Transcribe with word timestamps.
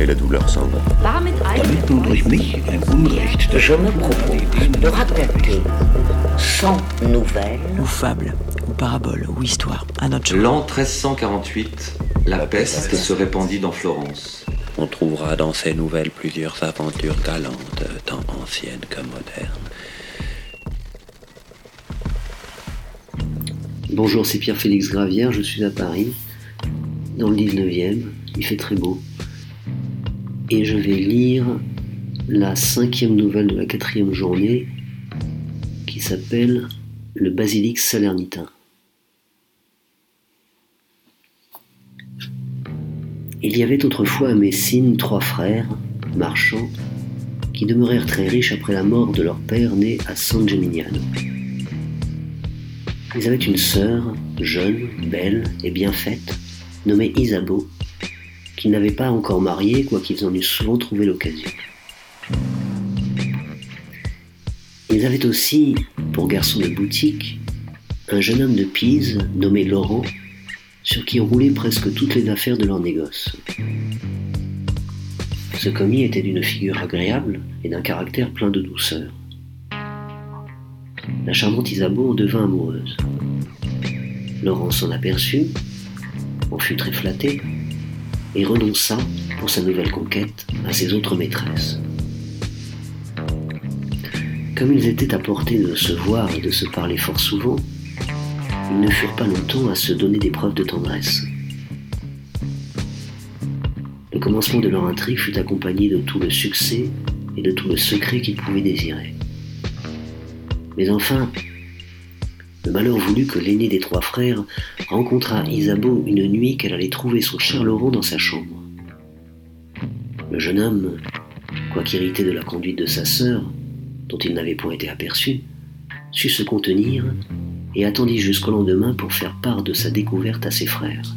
et 0.00 0.06
la 0.06 0.14
douleur 0.14 0.48
s'en 0.48 0.66
va. 0.66 0.78
damit 1.02 1.34
nun 1.90 2.02
durch 2.02 2.24
mich 2.24 2.54
ein 2.68 2.82
Unrecht 2.88 3.58
Je 3.58 3.74
me 3.74 3.90
propose 3.90 4.80
de 4.80 4.88
raconter 4.88 5.60
sans 6.38 6.78
nouvelles 7.02 7.60
ou 7.78 7.84
fable, 7.84 8.34
ou 8.66 8.72
parabole, 8.72 9.26
ou 9.28 9.42
histoire, 9.42 9.86
à 10.00 10.08
notre. 10.08 10.34
L'an 10.34 10.64
1348, 10.64 11.98
la 12.26 12.46
peste 12.46 12.94
se 12.94 13.12
répandit 13.12 13.58
dans 13.60 13.72
Florence. 13.72 14.46
On 14.78 14.86
trouvera 14.86 15.36
dans 15.36 15.52
ces 15.52 15.74
nouvelles 15.74 16.10
plusieurs 16.10 16.62
aventures 16.62 17.16
galantes, 17.22 17.84
tant 18.06 18.20
anciennes 18.42 18.86
que 18.88 19.00
modernes. 19.00 19.68
Bonjour, 23.92 24.24
c'est 24.24 24.38
Pierre-Félix 24.38 24.88
Gravière, 24.88 25.32
je 25.32 25.42
suis 25.42 25.64
à 25.64 25.70
Paris, 25.70 26.14
dans 27.18 27.28
le 27.28 27.36
19e, 27.36 28.04
il 28.36 28.46
fait 28.46 28.56
très 28.56 28.76
beau. 28.76 28.98
Et 30.52 30.64
je 30.64 30.76
vais 30.76 30.96
lire 30.96 31.46
la 32.28 32.56
cinquième 32.56 33.14
nouvelle 33.14 33.46
de 33.46 33.56
la 33.56 33.66
quatrième 33.66 34.12
journée 34.12 34.66
qui 35.86 36.00
s'appelle 36.00 36.66
Le 37.14 37.30
basilic 37.30 37.78
salernitain. 37.78 38.48
Il 43.42 43.56
y 43.56 43.62
avait 43.62 43.84
autrefois 43.84 44.30
à 44.30 44.34
Messine 44.34 44.96
trois 44.96 45.20
frères, 45.20 45.68
marchands, 46.16 46.68
qui 47.54 47.64
demeurèrent 47.64 48.06
très 48.06 48.26
riches 48.26 48.52
après 48.52 48.72
la 48.72 48.82
mort 48.82 49.12
de 49.12 49.22
leur 49.22 49.38
père 49.38 49.76
né 49.76 49.98
à 50.08 50.16
San 50.16 50.48
Gemignano. 50.48 51.00
Ils 53.16 53.26
avaient 53.28 53.36
une 53.36 53.56
sœur, 53.56 54.14
jeune, 54.40 54.88
belle 55.06 55.44
et 55.62 55.70
bien 55.70 55.92
faite, 55.92 56.36
nommée 56.86 57.12
Isabeau, 57.16 57.68
qu'ils 58.60 58.70
n'avaient 58.72 58.90
pas 58.90 59.10
encore 59.10 59.40
mariée, 59.40 59.84
quoiqu'ils 59.84 60.22
en 60.26 60.34
eussent 60.34 60.44
souvent 60.44 60.76
trouvé 60.76 61.06
l'occasion. 61.06 61.48
Ils 64.90 65.06
avaient 65.06 65.24
aussi, 65.24 65.74
pour 66.12 66.28
garçon 66.28 66.60
de 66.60 66.68
boutique, 66.68 67.40
un 68.10 68.20
jeune 68.20 68.42
homme 68.42 68.54
de 68.54 68.64
Pise 68.64 69.18
nommé 69.34 69.64
Laurent, 69.64 70.02
sur 70.82 71.06
qui 71.06 71.20
roulaient 71.20 71.50
presque 71.50 71.94
toutes 71.94 72.14
les 72.14 72.28
affaires 72.28 72.58
de 72.58 72.66
leur 72.66 72.80
négoce. 72.80 73.34
Ce 75.54 75.70
commis 75.70 76.02
était 76.02 76.22
d'une 76.22 76.42
figure 76.42 76.76
agréable 76.76 77.40
et 77.64 77.70
d'un 77.70 77.80
caractère 77.80 78.30
plein 78.30 78.50
de 78.50 78.60
douceur. 78.60 79.10
La 81.24 81.32
charmante 81.32 81.72
Isabeau 81.72 82.10
en 82.10 82.14
devint 82.14 82.44
amoureuse. 82.44 82.94
Laurent 84.42 84.70
s'en 84.70 84.90
aperçut, 84.90 85.46
en 86.50 86.58
fut 86.58 86.76
très 86.76 86.92
flatté, 86.92 87.40
et 88.34 88.44
renonça, 88.44 88.96
pour 89.38 89.50
sa 89.50 89.62
nouvelle 89.62 89.90
conquête, 89.90 90.46
à 90.66 90.72
ses 90.72 90.92
autres 90.92 91.16
maîtresses. 91.16 91.78
Comme 94.56 94.72
ils 94.72 94.86
étaient 94.86 95.14
à 95.14 95.18
portée 95.18 95.58
de 95.58 95.74
se 95.74 95.92
voir 95.92 96.30
et 96.34 96.40
de 96.40 96.50
se 96.50 96.66
parler 96.66 96.96
fort 96.96 97.18
souvent, 97.18 97.56
ils 98.70 98.80
ne 98.80 98.90
furent 98.90 99.16
pas 99.16 99.26
longtemps 99.26 99.68
à 99.68 99.74
se 99.74 99.92
donner 99.92 100.18
des 100.18 100.30
preuves 100.30 100.54
de 100.54 100.64
tendresse. 100.64 101.22
Le 104.12 104.18
commencement 104.18 104.60
de 104.60 104.68
leur 104.68 104.86
intrigue 104.86 105.18
fut 105.18 105.38
accompagné 105.38 105.88
de 105.88 105.98
tout 105.98 106.18
le 106.18 106.30
succès 106.30 106.90
et 107.36 107.42
de 107.42 107.50
tout 107.52 107.68
le 107.68 107.76
secret 107.76 108.20
qu'ils 108.20 108.36
pouvaient 108.36 108.60
désirer. 108.60 109.14
Mais 110.76 110.90
enfin, 110.90 111.30
le 112.64 112.72
malheur 112.72 112.98
voulut 112.98 113.26
que 113.26 113.38
l'aîné 113.38 113.68
des 113.68 113.78
trois 113.78 114.00
frères 114.00 114.44
rencontrât 114.88 115.44
Isabeau 115.48 116.04
une 116.06 116.26
nuit 116.26 116.56
qu'elle 116.56 116.74
allait 116.74 116.90
trouver 116.90 117.22
son 117.22 117.38
cher 117.38 117.64
Laurent 117.64 117.90
dans 117.90 118.02
sa 118.02 118.18
chambre. 118.18 118.62
Le 120.30 120.38
jeune 120.38 120.60
homme, 120.60 120.98
quoiqu'irrité 121.72 122.22
de 122.22 122.32
la 122.32 122.42
conduite 122.42 122.78
de 122.78 122.86
sa 122.86 123.04
sœur, 123.04 123.42
dont 124.08 124.18
il 124.18 124.34
n'avait 124.34 124.54
point 124.54 124.72
été 124.72 124.88
aperçu, 124.88 125.40
sut 126.12 126.28
se 126.28 126.42
contenir 126.42 127.04
et 127.74 127.84
attendit 127.84 128.18
jusqu'au 128.18 128.50
lendemain 128.50 128.94
pour 128.94 129.12
faire 129.12 129.36
part 129.42 129.62
de 129.62 129.72
sa 129.72 129.90
découverte 129.90 130.44
à 130.44 130.50
ses 130.50 130.66
frères. 130.66 131.16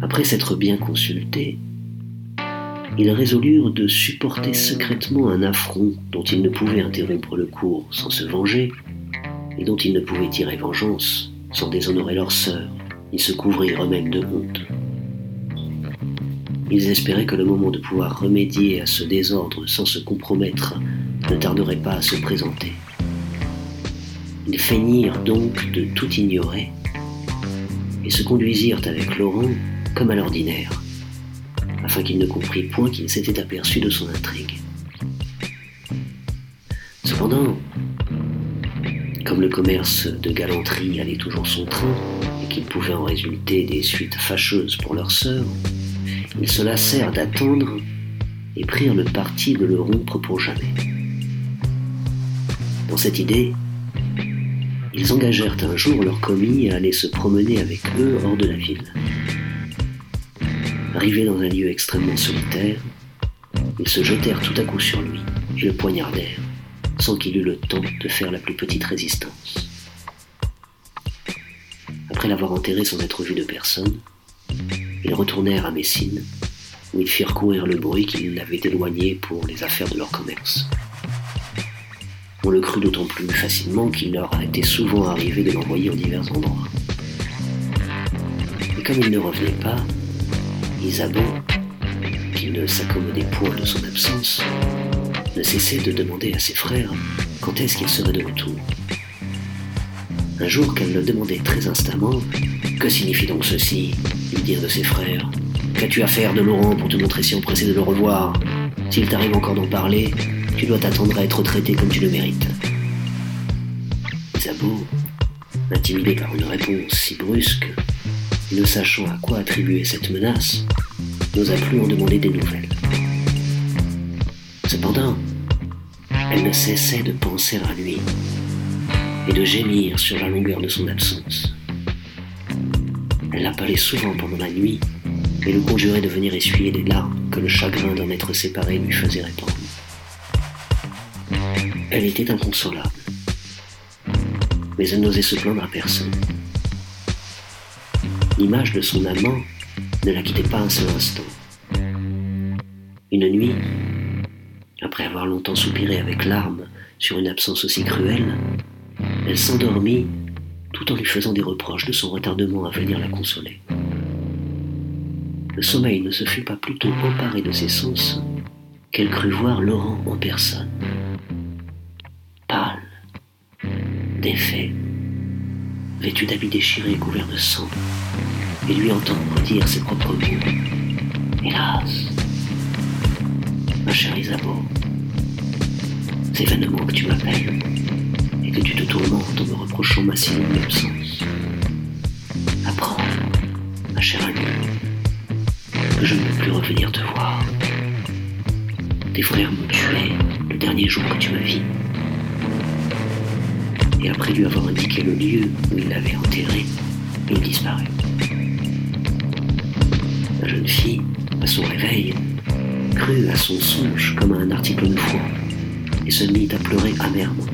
Après 0.00 0.24
s'être 0.24 0.56
bien 0.56 0.76
consultés, 0.76 1.58
ils 2.96 3.10
résolurent 3.10 3.70
de 3.70 3.86
supporter 3.86 4.54
secrètement 4.54 5.28
un 5.28 5.42
affront 5.42 5.92
dont 6.10 6.22
ils 6.22 6.42
ne 6.42 6.48
pouvaient 6.48 6.80
interrompre 6.80 7.36
le 7.36 7.46
cours 7.46 7.86
sans 7.90 8.10
se 8.10 8.24
venger, 8.24 8.72
et 9.58 9.64
dont 9.64 9.76
ils 9.76 9.92
ne 9.92 10.00
pouvaient 10.00 10.30
tirer 10.30 10.56
vengeance 10.56 11.32
sans 11.52 11.68
déshonorer 11.68 12.14
leur 12.14 12.30
sœur, 12.30 12.68
ni 13.12 13.18
se 13.18 13.32
couvrir 13.32 13.82
eux-mêmes 13.82 14.10
de 14.10 14.20
honte. 14.20 14.60
Ils 16.70 16.90
espéraient 16.90 17.26
que 17.26 17.36
le 17.36 17.44
moment 17.44 17.70
de 17.70 17.78
pouvoir 17.78 18.20
remédier 18.20 18.82
à 18.82 18.86
ce 18.86 19.02
désordre 19.02 19.66
sans 19.66 19.86
se 19.86 19.98
compromettre 19.98 20.78
ne 21.30 21.36
tarderait 21.36 21.76
pas 21.76 21.94
à 21.94 22.02
se 22.02 22.16
présenter. 22.16 22.72
Ils 24.46 24.58
feignirent 24.58 25.22
donc 25.24 25.70
de 25.72 25.86
tout 25.94 26.10
ignorer 26.12 26.70
et 28.04 28.10
se 28.10 28.22
conduisirent 28.22 28.80
avec 28.86 29.18
Laurent 29.18 29.50
comme 29.94 30.10
à 30.10 30.14
l'ordinaire, 30.14 30.70
afin 31.82 32.02
qu'il 32.02 32.18
ne 32.18 32.26
comprît 32.26 32.64
point 32.64 32.90
qu'il 32.90 33.08
s'était 33.08 33.40
aperçu 33.40 33.80
de 33.80 33.90
son 33.90 34.08
intrigue. 34.08 34.58
Cependant, 37.04 37.56
comme 39.28 39.40
le 39.42 39.50
commerce 39.50 40.06
de 40.06 40.30
galanterie 40.30 41.00
allait 41.02 41.18
toujours 41.18 41.46
son 41.46 41.66
train 41.66 41.94
et 42.42 42.48
qu'il 42.48 42.64
pouvait 42.64 42.94
en 42.94 43.04
résulter 43.04 43.64
des 43.64 43.82
suites 43.82 44.14
fâcheuses 44.14 44.76
pour 44.76 44.94
leur 44.94 45.10
sœur, 45.10 45.44
ils 46.40 46.50
se 46.50 46.62
lassèrent 46.62 47.12
d'attendre 47.12 47.76
et 48.56 48.64
prirent 48.64 48.94
le 48.94 49.04
parti 49.04 49.52
de 49.52 49.66
le 49.66 49.78
rompre 49.80 50.18
pour 50.18 50.40
jamais. 50.40 50.72
Dans 52.88 52.96
cette 52.96 53.18
idée, 53.18 53.52
ils 54.94 55.12
engagèrent 55.12 55.56
un 55.62 55.76
jour 55.76 56.02
leur 56.02 56.20
commis 56.20 56.70
à 56.70 56.76
aller 56.76 56.92
se 56.92 57.06
promener 57.06 57.60
avec 57.60 57.82
eux 57.98 58.18
hors 58.24 58.36
de 58.36 58.46
la 58.46 58.56
ville. 58.56 58.84
Arrivés 60.94 61.26
dans 61.26 61.38
un 61.38 61.48
lieu 61.48 61.68
extrêmement 61.68 62.16
solitaire, 62.16 62.80
ils 63.78 63.88
se 63.88 64.02
jetèrent 64.02 64.40
tout 64.40 64.58
à 64.58 64.64
coup 64.64 64.80
sur 64.80 65.02
lui 65.02 65.20
et 65.58 65.66
le 65.66 65.72
poignardèrent, 65.74 66.40
sans 67.00 67.16
qu'il 67.16 67.36
eût 67.36 67.44
le 67.44 67.56
temps 67.56 67.80
de 67.80 68.08
faire 68.08 68.30
la 68.30 68.38
plus 68.38 68.54
petite 68.54 68.84
résistance. 68.84 69.68
Après 72.10 72.28
l'avoir 72.28 72.52
enterré 72.52 72.84
sans 72.84 73.00
être 73.00 73.22
vu 73.22 73.34
de 73.34 73.44
personne, 73.44 73.98
ils 75.04 75.14
retournèrent 75.14 75.66
à 75.66 75.70
Messine, 75.70 76.24
où 76.92 77.00
ils 77.00 77.08
firent 77.08 77.34
courir 77.34 77.66
le 77.66 77.76
bruit 77.76 78.06
qu'ils 78.06 78.34
l'avaient 78.34 78.60
éloigné 78.64 79.14
pour 79.14 79.46
les 79.46 79.62
affaires 79.62 79.88
de 79.88 79.98
leur 79.98 80.10
commerce. 80.10 80.66
On 82.44 82.50
le 82.50 82.60
crut 82.60 82.82
d'autant 82.82 83.04
plus 83.04 83.28
facilement 83.28 83.90
qu'il 83.90 84.12
leur 84.12 84.32
a 84.34 84.44
été 84.44 84.62
souvent 84.62 85.08
arrivé 85.08 85.42
de 85.44 85.52
l'envoyer 85.52 85.90
en 85.90 85.94
divers 85.94 86.32
endroits. 86.32 86.68
Et 88.78 88.82
comme 88.82 89.00
il 89.00 89.10
ne 89.10 89.18
revenait 89.18 89.60
pas, 89.60 89.76
Isabeau, 90.82 91.20
qui 92.34 92.50
ne 92.50 92.66
s'accommodait 92.66 93.26
point 93.32 93.54
de 93.54 93.64
son 93.64 93.84
absence, 93.84 94.40
ne 95.38 95.42
cessait 95.44 95.78
de 95.78 95.92
demander 95.92 96.32
à 96.32 96.38
ses 96.40 96.54
frères 96.54 96.90
quand 97.40 97.60
est-ce 97.60 97.76
qu'il 97.76 97.88
serait 97.88 98.12
de 98.12 98.24
retour. 98.24 98.56
Un 100.40 100.48
jour 100.48 100.74
qu'elle 100.74 100.92
le 100.92 101.02
demandait 101.02 101.38
très 101.44 101.68
instamment, 101.68 102.20
Que 102.80 102.88
signifie 102.88 103.26
donc 103.26 103.44
ceci? 103.44 103.92
lui 104.34 104.42
dirent 104.42 104.62
de 104.62 104.68
ses 104.68 104.82
frères. 104.82 105.30
Qu'as-tu 105.74 106.02
à 106.02 106.08
faire 106.08 106.34
de 106.34 106.40
Laurent 106.40 106.74
pour 106.74 106.88
te 106.88 106.96
montrer 106.96 107.22
si 107.22 107.36
empressé 107.36 107.66
de 107.66 107.72
le 107.74 107.80
revoir? 107.80 108.32
S'il 108.90 109.08
t'arrive 109.08 109.34
encore 109.36 109.54
d'en 109.54 109.66
parler, 109.66 110.10
tu 110.56 110.66
dois 110.66 110.78
t'attendre 110.78 111.16
à 111.18 111.22
être 111.24 111.42
traité 111.42 111.74
comme 111.74 111.88
tu 111.88 112.00
le 112.00 112.10
mérites. 112.10 112.46
Isabeau, 114.36 114.84
intimidé 115.72 116.14
par 116.16 116.34
une 116.34 116.44
réponse 116.44 116.92
si 116.92 117.14
brusque, 117.14 117.66
ne 118.52 118.64
sachant 118.64 119.06
à 119.06 119.18
quoi 119.22 119.38
attribuer 119.38 119.84
cette 119.84 120.10
menace, 120.10 120.64
n'osa 121.36 121.54
plus 121.54 121.80
en 121.80 121.86
demander 121.86 122.18
des 122.18 122.30
nouvelles. 122.30 122.68
Cependant, 124.68 125.16
elle 126.30 126.42
ne 126.42 126.52
cessait 126.52 127.02
de 127.02 127.12
penser 127.12 127.58
à 127.58 127.72
lui 127.74 127.98
et 129.28 129.32
de 129.32 129.44
gémir 129.44 129.98
sur 129.98 130.18
la 130.18 130.28
longueur 130.28 130.60
de 130.60 130.68
son 130.68 130.86
absence. 130.88 131.54
Elle 133.32 133.42
l'appelait 133.42 133.76
souvent 133.76 134.14
pendant 134.16 134.36
la 134.36 134.50
nuit 134.50 134.80
et 135.46 135.52
le 135.52 135.60
conjurait 135.60 136.00
de 136.00 136.08
venir 136.08 136.34
essuyer 136.34 136.70
les 136.70 136.84
larmes 136.84 137.30
que 137.30 137.40
le 137.40 137.48
chagrin 137.48 137.94
d'en 137.94 138.10
être 138.10 138.32
séparé 138.32 138.78
lui 138.78 138.92
faisait 138.92 139.22
répandre. 139.22 139.54
Elle 141.90 142.04
était 142.04 142.30
inconsolable, 142.30 142.90
mais 144.78 144.88
elle 144.90 145.00
n'osait 145.00 145.22
se 145.22 145.36
plaindre 145.36 145.64
à 145.64 145.68
personne. 145.68 146.10
L'image 148.38 148.72
de 148.72 148.80
son 148.80 149.04
amant 149.06 149.38
ne 150.04 150.12
la 150.12 150.22
quittait 150.22 150.42
pas 150.42 150.60
un 150.60 150.68
seul 150.68 150.88
instant. 150.90 151.22
Une 153.10 153.28
nuit, 153.30 153.54
après 154.98 155.06
avoir 155.06 155.26
longtemps 155.26 155.54
soupiré 155.54 156.00
avec 156.00 156.24
larmes 156.24 156.66
sur 156.98 157.20
une 157.20 157.28
absence 157.28 157.64
aussi 157.64 157.84
cruelle, 157.84 158.34
elle 159.28 159.38
s'endormit 159.38 160.08
tout 160.72 160.90
en 160.90 160.96
lui 160.96 161.04
faisant 161.04 161.32
des 161.32 161.40
reproches 161.40 161.86
de 161.86 161.92
son 161.92 162.10
retardement 162.10 162.64
à 162.64 162.70
venir 162.70 162.98
la 162.98 163.06
consoler. 163.06 163.60
Le 165.54 165.62
sommeil 165.62 166.00
ne 166.00 166.10
se 166.10 166.24
fut 166.24 166.42
pas 166.42 166.56
plutôt 166.56 166.88
emparé 167.04 167.42
de 167.42 167.52
ses 167.52 167.68
sens 167.68 168.20
qu'elle 168.90 169.10
crut 169.10 169.30
voir 169.30 169.60
Laurent 169.60 170.02
en 170.04 170.16
personne. 170.16 170.68
Pâle, 172.48 172.82
défait, 174.20 174.72
vêtu 176.00 176.26
d'habits 176.26 176.48
déchirés 176.48 176.94
et 176.94 176.98
couverts 176.98 177.28
de 177.28 177.36
sang, 177.36 177.68
et 178.68 178.74
lui 178.74 178.90
entendre 178.90 179.40
dire 179.44 179.68
ses 179.68 179.80
propres 179.80 180.14
mots. 180.14 181.44
Hélas, 181.44 182.17
ma 183.88 183.94
chère 183.94 184.18
Isabeau, 184.18 184.62
c'est 186.34 186.44
vainement 186.44 186.84
que 186.84 186.92
tu 186.92 187.06
m'appelles 187.06 187.58
et 188.44 188.50
que 188.50 188.60
tu 188.60 188.74
te 188.74 188.82
tourmentes 188.82 189.40
en 189.40 189.44
me 189.46 189.54
reprochant 189.54 190.02
ma 190.02 190.14
si 190.14 190.34
longue 190.34 190.58
absence. 190.62 191.24
Apprends, 192.66 193.02
ma 193.94 194.00
chère 194.02 194.22
amie, 194.26 194.68
que 195.98 196.04
je 196.04 196.16
ne 196.16 196.20
peux 196.20 196.34
plus 196.34 196.50
revenir 196.50 196.92
te 196.92 197.00
voir. 197.00 197.42
Tes 199.14 199.22
frères 199.22 199.50
m'ont 199.50 199.68
tué 199.68 200.12
le 200.50 200.58
dernier 200.58 200.86
jour 200.86 201.04
que 201.08 201.16
tu 201.16 201.30
me 201.30 201.38
vis. 201.38 201.62
Et 204.04 204.10
après 204.10 204.34
lui 204.34 204.44
avoir 204.44 204.68
indiqué 204.68 205.02
le 205.02 205.14
lieu 205.14 205.50
où 205.72 205.78
il 205.78 205.88
l'avait 205.88 206.14
enterré, 206.14 206.66
il 207.30 207.40
disparut. 207.40 207.84
La 210.42 210.48
jeune 210.48 210.68
fille, 210.68 211.00
à 211.40 211.46
son 211.46 211.62
réveil, 211.62 212.12
crut 212.98 213.28
à 213.30 213.36
son 213.36 213.58
songe 213.60 214.16
comme 214.16 214.32
à 214.32 214.38
un 214.38 214.50
article 214.50 214.88
de 214.88 214.98
foi 214.98 215.20
et 216.04 216.10
se 216.10 216.24
mit 216.24 216.48
à 216.52 216.58
pleurer 216.58 216.92
amèrement. 216.98 217.46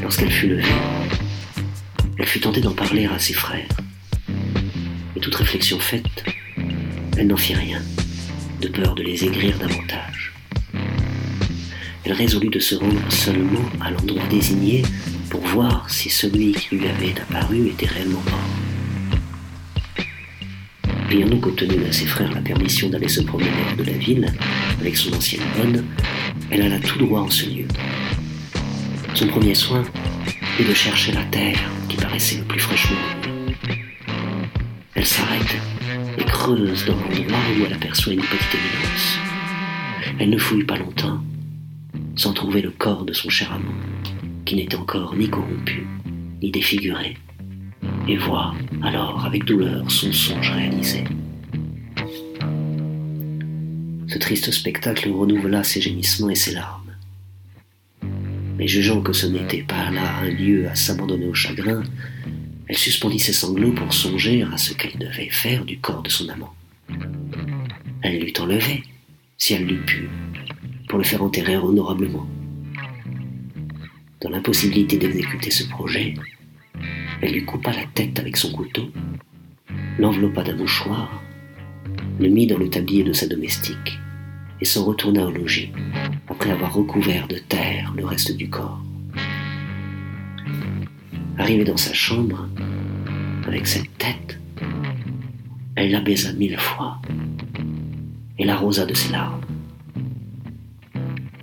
Lorsqu'elle 0.00 0.30
fut 0.30 0.48
levée, 0.48 0.64
elle 2.18 2.26
fut 2.26 2.40
tentée 2.40 2.60
d'en 2.60 2.72
parler 2.72 3.06
à 3.06 3.18
ses 3.18 3.34
frères. 3.34 3.68
Et 5.16 5.20
toute 5.20 5.34
réflexion 5.34 5.80
faite, 5.80 6.24
elle 7.18 7.26
n'en 7.26 7.36
fit 7.36 7.54
rien, 7.54 7.82
de 8.60 8.68
peur 8.68 8.94
de 8.94 9.02
les 9.02 9.24
aigrir 9.24 9.58
davantage. 9.58 10.32
Elle 12.04 12.12
résolut 12.12 12.50
de 12.50 12.60
se 12.60 12.76
rendre 12.76 13.12
seulement 13.12 13.68
à 13.80 13.90
l'endroit 13.90 14.26
désigné 14.30 14.82
pour 15.30 15.40
voir 15.40 15.90
si 15.90 16.10
celui 16.10 16.52
qui 16.52 16.76
lui 16.76 16.86
avait 16.86 17.20
apparu 17.20 17.68
était 17.68 17.86
réellement 17.86 18.22
mort. 18.24 18.59
Ayant 21.10 21.28
donc 21.28 21.46
obtenu 21.46 21.84
à 21.84 21.92
ses 21.92 22.06
frères 22.06 22.32
la 22.32 22.40
permission 22.40 22.88
d'aller 22.88 23.08
se 23.08 23.20
promener 23.22 23.50
de 23.76 23.82
la 23.82 23.92
ville 23.92 24.32
avec 24.80 24.96
son 24.96 25.12
ancienne 25.12 25.42
bonne, 25.56 25.84
elle 26.50 26.62
alla 26.62 26.78
tout 26.78 26.98
droit 26.98 27.22
en 27.22 27.30
ce 27.30 27.46
lieu. 27.46 27.66
Son 29.14 29.26
premier 29.26 29.54
soin 29.54 29.82
fut 30.56 30.64
de 30.64 30.72
chercher 30.72 31.12
la 31.12 31.24
terre 31.24 31.58
qui 31.88 31.96
paraissait 31.96 32.38
le 32.38 32.44
plus 32.44 32.60
fraîchement 32.60 32.96
Elle 34.94 35.06
s'arrête 35.06 35.56
et 36.16 36.24
creuse 36.24 36.84
dans 36.86 36.94
l'endroit 36.94 37.38
où 37.58 37.66
elle 37.66 37.72
aperçoit 37.72 38.12
une 38.12 38.20
petite 38.20 38.54
éminence. 38.54 39.18
Elle 40.20 40.30
ne 40.30 40.38
fouille 40.38 40.64
pas 40.64 40.76
longtemps 40.76 41.20
sans 42.14 42.32
trouver 42.34 42.62
le 42.62 42.70
corps 42.70 43.04
de 43.04 43.12
son 43.12 43.30
cher 43.30 43.52
amant, 43.52 43.74
qui 44.44 44.54
n'était 44.54 44.76
encore 44.76 45.16
ni 45.16 45.28
corrompu, 45.28 45.86
ni 46.42 46.50
défiguré, 46.50 47.16
et 48.10 48.16
voit 48.16 48.52
alors 48.82 49.24
avec 49.24 49.44
douleur 49.44 49.88
son 49.88 50.12
songe 50.12 50.50
réalisé. 50.50 51.04
Ce 54.08 54.18
triste 54.18 54.50
spectacle 54.50 55.08
renouvela 55.10 55.62
ses 55.62 55.80
gémissements 55.80 56.30
et 56.30 56.34
ses 56.34 56.52
larmes. 56.54 56.96
Mais 58.58 58.66
jugeant 58.66 59.00
que 59.00 59.12
ce 59.12 59.26
n'était 59.26 59.62
pas 59.62 59.90
là 59.92 60.18
un 60.22 60.28
lieu 60.28 60.68
à 60.68 60.74
s'abandonner 60.74 61.26
au 61.26 61.34
chagrin, 61.34 61.84
elle 62.66 62.76
suspendit 62.76 63.20
ses 63.20 63.32
sanglots 63.32 63.72
pour 63.72 63.94
songer 63.94 64.42
à 64.42 64.56
ce 64.56 64.74
qu'elle 64.74 64.98
devait 64.98 65.30
faire 65.30 65.64
du 65.64 65.78
corps 65.78 66.02
de 66.02 66.10
son 66.10 66.28
amant. 66.30 66.52
Elle 68.02 68.18
l'eût 68.18 68.32
enlevé, 68.40 68.82
si 69.38 69.54
elle 69.54 69.66
l'eût 69.66 69.84
pu, 69.84 70.08
pour 70.88 70.98
le 70.98 71.04
faire 71.04 71.22
enterrer 71.22 71.56
honorablement. 71.56 72.26
Dans 74.20 74.30
l'impossibilité 74.30 74.98
d'exécuter 74.98 75.50
ce 75.52 75.64
projet, 75.68 76.14
elle 77.22 77.32
lui 77.32 77.44
coupa 77.44 77.72
la 77.72 77.84
tête 77.94 78.18
avec 78.18 78.36
son 78.36 78.52
couteau, 78.52 78.90
l'enveloppa 79.98 80.42
d'un 80.42 80.56
mouchoir, 80.56 81.22
le 82.18 82.28
mit 82.28 82.46
dans 82.46 82.58
le 82.58 82.70
tablier 82.70 83.04
de 83.04 83.12
sa 83.12 83.26
domestique 83.26 83.98
et 84.60 84.64
s'en 84.64 84.84
retourna 84.84 85.26
au 85.26 85.30
logis, 85.30 85.72
après 86.28 86.50
avoir 86.50 86.74
recouvert 86.74 87.28
de 87.28 87.36
terre 87.36 87.92
le 87.96 88.04
reste 88.04 88.36
du 88.36 88.48
corps. 88.48 88.80
Arrivée 91.38 91.64
dans 91.64 91.76
sa 91.76 91.94
chambre, 91.94 92.46
avec 93.46 93.66
cette 93.66 93.96
tête, 93.96 94.38
elle 95.76 95.90
la 95.90 96.00
baisa 96.00 96.32
mille 96.32 96.58
fois 96.58 97.00
et 98.38 98.44
l'arrosa 98.44 98.84
de 98.84 98.94
ses 98.94 99.12
larmes. 99.12 99.40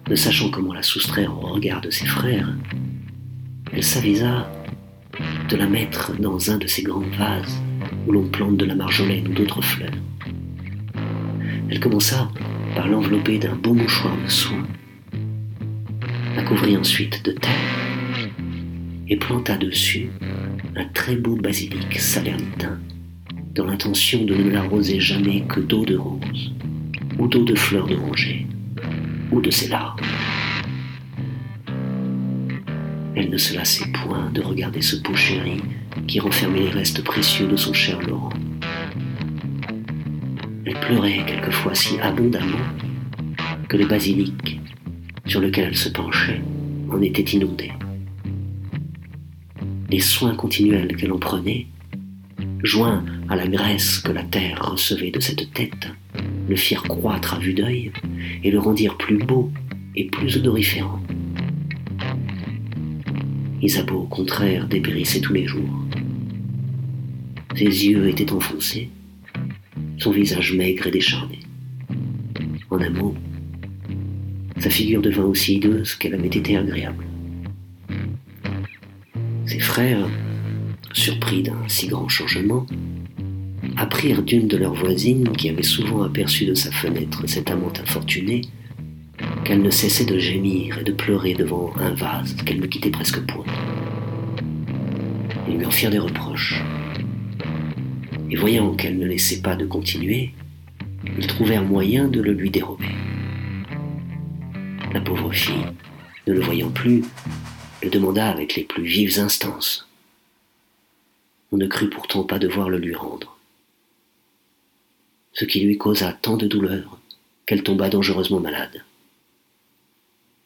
Ne 0.09 0.15
sachant 0.15 0.49
comment 0.49 0.73
la 0.73 0.83
soustraire 0.83 1.33
au 1.35 1.47
regard 1.47 1.81
de 1.81 1.89
ses 1.89 2.05
frères, 2.05 2.55
elle 3.73 3.83
s'avisa 3.83 4.49
de 5.47 5.55
la 5.55 5.67
mettre 5.67 6.13
dans 6.19 6.51
un 6.51 6.57
de 6.57 6.67
ces 6.67 6.83
grands 6.83 7.09
vases 7.17 7.61
où 8.05 8.11
l'on 8.11 8.27
plante 8.27 8.57
de 8.57 8.65
la 8.65 8.75
marjolaine 8.75 9.27
ou 9.29 9.33
d'autres 9.33 9.61
fleurs. 9.61 9.91
Elle 11.69 11.79
commença 11.79 12.29
par 12.75 12.87
l'envelopper 12.87 13.39
d'un 13.39 13.55
beau 13.55 13.73
mouchoir 13.73 14.13
de 14.23 14.29
soie, 14.29 14.63
la 16.35 16.43
couvrit 16.43 16.75
ensuite 16.75 17.23
de 17.25 17.31
terre 17.31 18.19
et 19.07 19.15
planta 19.15 19.57
dessus 19.57 20.09
un 20.75 20.85
très 20.93 21.15
beau 21.15 21.35
basilic 21.35 21.97
salernitain 21.97 22.79
dans 23.55 23.65
l'intention 23.65 24.23
de 24.25 24.35
ne 24.35 24.49
l'arroser 24.49 24.99
jamais 24.99 25.41
que 25.47 25.61
d'eau 25.61 25.85
de 25.85 25.95
rose 25.95 26.53
ou 27.17 27.27
d'eau 27.27 27.43
de 27.43 27.55
fleurs 27.55 27.87
d'oranger 27.87 28.45
ou 29.31 29.41
de 29.41 29.49
ses 29.49 29.69
larmes. 29.69 29.99
Elle 33.19 33.31
ne 33.31 33.37
se 33.37 33.55
lassait 33.55 33.87
point 33.87 34.29
de 34.29 34.41
regarder 34.41 34.79
ce 34.79 34.95
pot 34.95 35.15
chéri 35.15 35.59
qui 36.07 36.19
renfermait 36.19 36.59
les 36.59 36.69
restes 36.69 37.03
précieux 37.03 37.47
de 37.47 37.55
son 37.55 37.73
cher 37.73 37.99
Laurent. 38.03 38.29
Elle 40.63 40.79
pleurait 40.79 41.25
quelquefois 41.25 41.73
si 41.73 41.99
abondamment 41.99 42.61
que 43.69 43.75
le 43.75 43.87
basilic 43.87 44.61
sur 45.25 45.41
lequel 45.41 45.69
elle 45.69 45.75
se 45.75 45.89
penchait 45.89 46.43
en 46.91 47.01
était 47.01 47.23
inondé. 47.23 47.71
Les 49.89 49.99
soins 49.99 50.35
continuels 50.35 50.95
qu'elle 50.95 51.11
en 51.11 51.17
prenait, 51.17 51.65
joints 52.61 53.03
à 53.29 53.35
la 53.35 53.47
graisse 53.47 53.97
que 53.97 54.11
la 54.11 54.23
terre 54.23 54.59
recevait 54.61 55.09
de 55.09 55.21
cette 55.21 55.51
tête, 55.53 55.89
le 56.47 56.55
firent 56.55 56.83
croître 56.83 57.33
à 57.33 57.39
vue 57.39 57.55
d'œil 57.55 57.91
et 58.43 58.51
le 58.51 58.59
rendirent 58.59 58.97
plus 58.97 59.17
beau 59.17 59.51
et 59.95 60.05
plus 60.05 60.37
odoriférant. 60.37 61.01
Isabeau, 63.61 64.01
au 64.01 64.07
contraire, 64.07 64.67
dépérissait 64.67 65.21
tous 65.21 65.33
les 65.33 65.47
jours. 65.47 65.83
Ses 67.55 67.65
yeux 67.65 68.07
étaient 68.07 68.31
enfoncés, 68.31 68.89
son 69.97 70.11
visage 70.11 70.53
maigre 70.53 70.87
et 70.87 70.91
décharné. 70.91 71.39
En 72.69 72.79
un 72.79 72.89
mot, 72.89 73.15
sa 74.59 74.69
figure 74.69 75.01
devint 75.01 75.23
aussi 75.23 75.55
hideuse 75.55 75.95
qu'elle 75.95 76.13
avait 76.13 76.27
été 76.27 76.55
agréable. 76.55 77.05
Ses 79.45 79.59
frères, 79.59 80.07
surpris 80.93 81.41
d'un 81.41 81.67
si 81.67 81.87
grand 81.87 82.09
changement, 82.09 82.67
apprirent 83.75 84.23
d'une 84.23 84.47
de 84.47 84.57
leurs 84.57 84.73
voisines, 84.73 85.29
qui 85.31 85.49
avait 85.49 85.63
souvent 85.63 86.03
aperçu 86.03 86.45
de 86.45 86.53
sa 86.53 86.71
fenêtre 86.71 87.23
cette 87.27 87.49
amante 87.49 87.79
infortunée, 87.79 88.41
qu'elle 89.47 89.61
ne 89.61 89.69
cessait 89.69 90.03
de 90.03 90.19
gémir 90.19 90.77
et 90.77 90.83
de 90.83 90.91
pleurer 90.91 91.33
devant 91.33 91.71
un 91.77 91.93
vase 91.93 92.35
qu'elle 92.43 92.59
ne 92.59 92.65
quittait 92.65 92.91
presque 92.91 93.25
point. 93.25 93.45
Ils 95.47 95.55
lui 95.55 95.65
en 95.65 95.71
firent 95.71 95.89
des 95.89 95.99
reproches. 95.99 96.61
Et 98.29 98.35
voyant 98.35 98.75
qu'elle 98.75 98.97
ne 98.97 99.05
laissait 99.05 99.41
pas 99.41 99.55
de 99.55 99.65
continuer, 99.65 100.33
ils 101.17 101.27
trouvèrent 101.27 101.63
moyen 101.63 102.09
de 102.09 102.19
le 102.19 102.33
lui 102.33 102.49
dérober. 102.49 102.89
La 104.93 104.99
pauvre 104.99 105.31
fille, 105.31 105.71
ne 106.27 106.33
le 106.33 106.41
voyant 106.41 106.69
plus, 106.69 107.05
le 107.81 107.89
demanda 107.89 108.29
avec 108.29 108.55
les 108.55 108.65
plus 108.65 108.83
vives 108.83 109.17
instances. 109.17 109.87
On 111.53 111.57
ne 111.57 111.67
crut 111.67 111.89
pourtant 111.89 112.23
pas 112.23 112.37
devoir 112.37 112.69
le 112.69 112.79
lui 112.79 112.95
rendre. 112.95 113.37
ce 115.31 115.45
qui 115.45 115.61
lui 115.61 115.77
causa 115.77 116.11
tant 116.11 116.35
de 116.35 116.47
douleur 116.47 116.99
qu'elle 117.45 117.63
tomba 117.63 117.89
dangereusement 117.89 118.41
malade. 118.41 118.83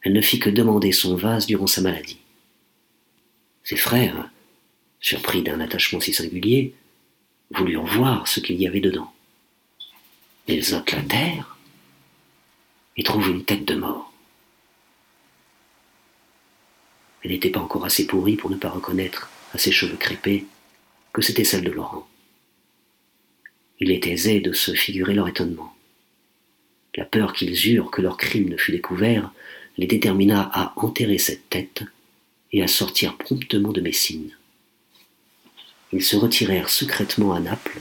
Elle 0.02 0.12
ne 0.12 0.20
fit 0.20 0.38
que 0.38 0.50
demander 0.50 0.92
son 0.92 1.16
vase 1.16 1.46
durant 1.46 1.66
sa 1.66 1.80
maladie. 1.80 2.18
Ses 3.64 3.76
frères, 3.76 4.30
surpris 5.00 5.42
d'un 5.42 5.60
attachement 5.60 6.00
si 6.00 6.12
singulier, 6.12 6.74
voulurent 7.50 7.86
voir 7.86 8.26
ce 8.26 8.40
qu'il 8.40 8.60
y 8.60 8.66
avait 8.66 8.80
dedans. 8.80 9.12
Ils 10.48 10.74
ôtent 10.74 10.92
la 10.92 11.02
terre 11.02 11.56
et 12.96 13.02
trouvent 13.04 13.30
une 13.30 13.44
tête 13.44 13.64
de 13.64 13.74
mort. 13.74 14.12
Elle 17.22 17.30
n'était 17.30 17.50
pas 17.50 17.60
encore 17.60 17.84
assez 17.84 18.06
pourrie 18.06 18.36
pour 18.36 18.50
ne 18.50 18.56
pas 18.56 18.70
reconnaître 18.70 19.30
à 19.54 19.58
ses 19.58 19.70
cheveux 19.70 19.96
crépés 19.96 20.46
que 21.12 21.22
c'était 21.22 21.44
celle 21.44 21.62
de 21.62 21.70
Laurent. 21.70 22.08
Il 23.78 23.90
est 23.90 24.06
aisé 24.06 24.40
de 24.40 24.52
se 24.52 24.72
figurer 24.72 25.14
leur 25.14 25.28
étonnement. 25.28 25.74
La 26.96 27.04
peur 27.04 27.32
qu'ils 27.32 27.68
eurent 27.68 27.90
que 27.90 28.02
leur 28.02 28.16
crime 28.16 28.48
ne 28.48 28.56
fût 28.56 28.72
découvert 28.72 29.32
les 29.76 29.86
détermina 29.86 30.50
à 30.52 30.72
enterrer 30.76 31.18
cette 31.18 31.48
tête 31.48 31.84
et 32.52 32.62
à 32.62 32.68
sortir 32.68 33.16
promptement 33.16 33.72
de 33.72 33.80
Messine. 33.80 34.30
Ils 35.92 36.04
se 36.04 36.16
retirèrent 36.16 36.68
secrètement 36.68 37.32
à 37.32 37.40
Naples 37.40 37.80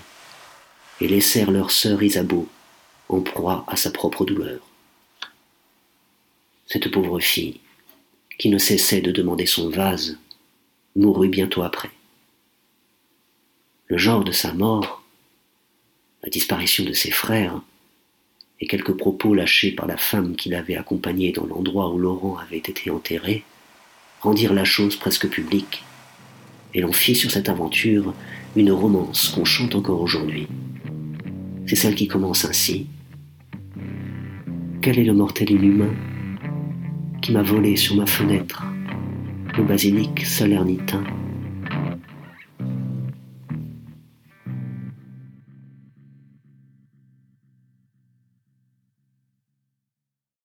et 0.99 1.07
laissèrent 1.07 1.51
leur 1.51 1.71
sœur 1.71 2.03
Isabeau 2.03 2.47
en 3.09 3.21
proie 3.21 3.65
à 3.67 3.75
sa 3.75 3.91
propre 3.91 4.25
douleur. 4.25 4.59
Cette 6.67 6.89
pauvre 6.89 7.19
fille, 7.19 7.59
qui 8.39 8.49
ne 8.49 8.57
cessait 8.57 9.01
de 9.01 9.11
demander 9.11 9.45
son 9.45 9.69
vase, 9.69 10.17
mourut 10.95 11.29
bientôt 11.29 11.63
après. 11.63 11.91
Le 13.87 13.97
genre 13.97 14.23
de 14.23 14.31
sa 14.31 14.53
mort, 14.53 15.03
la 16.23 16.29
disparition 16.29 16.85
de 16.85 16.93
ses 16.93 17.11
frères, 17.11 17.61
et 18.61 18.67
quelques 18.67 18.93
propos 18.93 19.33
lâchés 19.33 19.71
par 19.71 19.87
la 19.87 19.97
femme 19.97 20.35
qui 20.35 20.49
l'avait 20.49 20.77
accompagné 20.77 21.31
dans 21.31 21.45
l'endroit 21.45 21.91
où 21.91 21.97
Laurent 21.97 22.37
avait 22.37 22.57
été 22.57 22.91
enterré, 22.91 23.43
rendirent 24.21 24.53
la 24.53 24.63
chose 24.63 24.95
presque 24.95 25.27
publique, 25.27 25.83
et 26.73 26.81
l'on 26.81 26.93
fit 26.93 27.15
sur 27.15 27.31
cette 27.31 27.49
aventure 27.49 28.13
une 28.55 28.71
romance 28.71 29.29
qu'on 29.29 29.45
chante 29.45 29.75
encore 29.75 30.01
aujourd'hui. 30.01 30.47
C'est 31.65 31.75
celle 31.75 31.95
qui 31.95 32.07
commence 32.07 32.45
ainsi. 32.45 32.87
Quel 34.81 34.99
est 34.99 35.03
le 35.03 35.13
mortel 35.13 35.51
inhumain 35.51 35.93
qui 37.21 37.31
m'a 37.31 37.43
volé 37.43 37.75
sur 37.75 37.95
ma 37.95 38.05
fenêtre 38.05 38.63
le 39.57 39.63
basilic 39.63 40.25
salernitain 40.25 41.03